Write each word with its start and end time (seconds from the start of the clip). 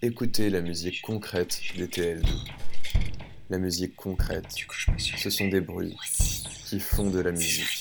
Écoutez 0.00 0.48
la 0.48 0.60
musique 0.60 1.02
concrète 1.02 1.60
des 1.76 1.88
TL2. 1.88 2.24
La 3.50 3.58
musique 3.58 3.96
concrète, 3.96 4.46
ce 4.96 5.28
sont 5.28 5.48
des 5.48 5.60
bruits 5.60 5.96
qui 6.66 6.78
font 6.78 7.10
de 7.10 7.18
la 7.18 7.32
musique. 7.32 7.77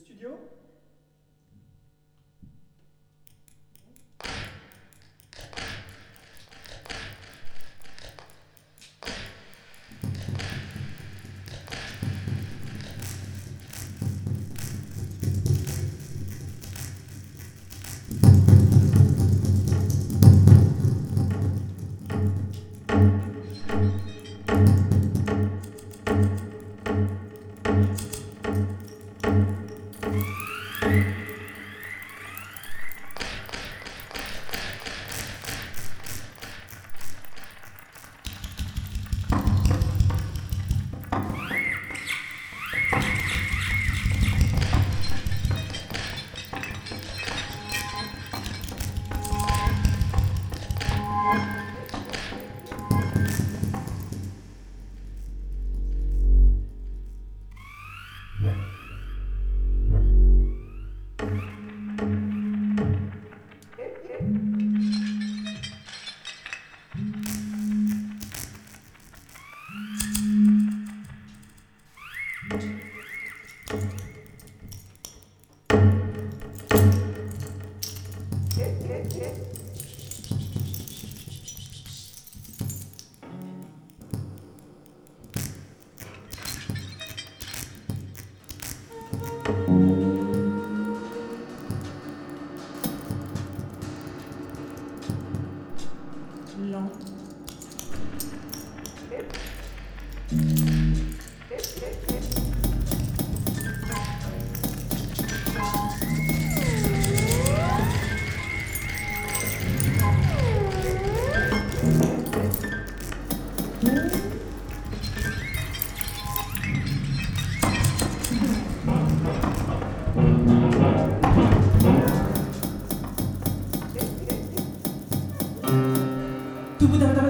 Studio 0.00 0.38
long 96.70 97.09
두분 126.90 127.14
다. 127.14 127.29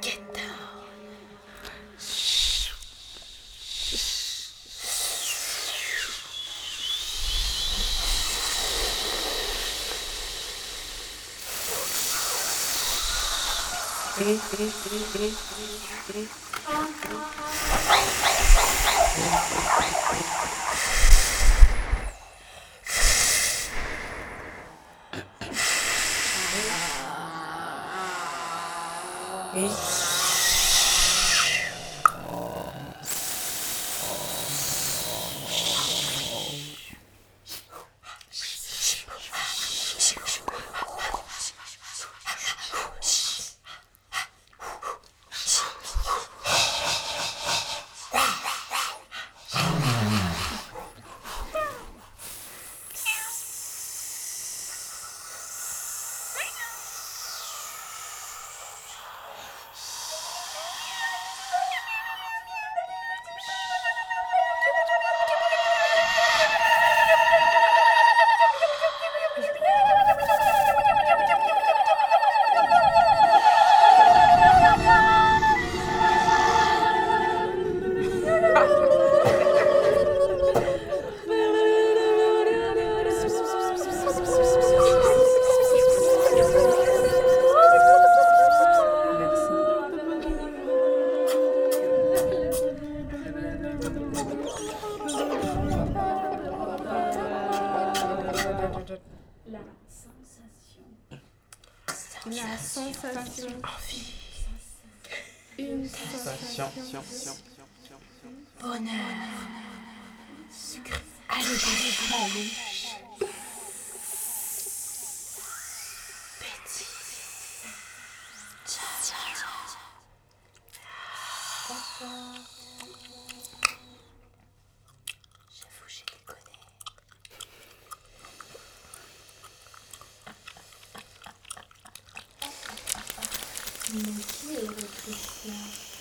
Get 0.00 0.32
down. 0.32 0.64
Okay? 29.54 29.93
La 99.46 99.58
sensation. 99.88 100.84
La 102.26 102.56
sensation. 102.56 103.48
Envie. 103.62 104.14
Une 105.58 105.86
sensation. 105.86 106.64
Bonheur. 108.60 108.88
Sucre. 110.50 111.00
Allez, 111.28 111.44
allez, 111.44 111.94
allez. 112.24 112.73
This. 135.06 135.93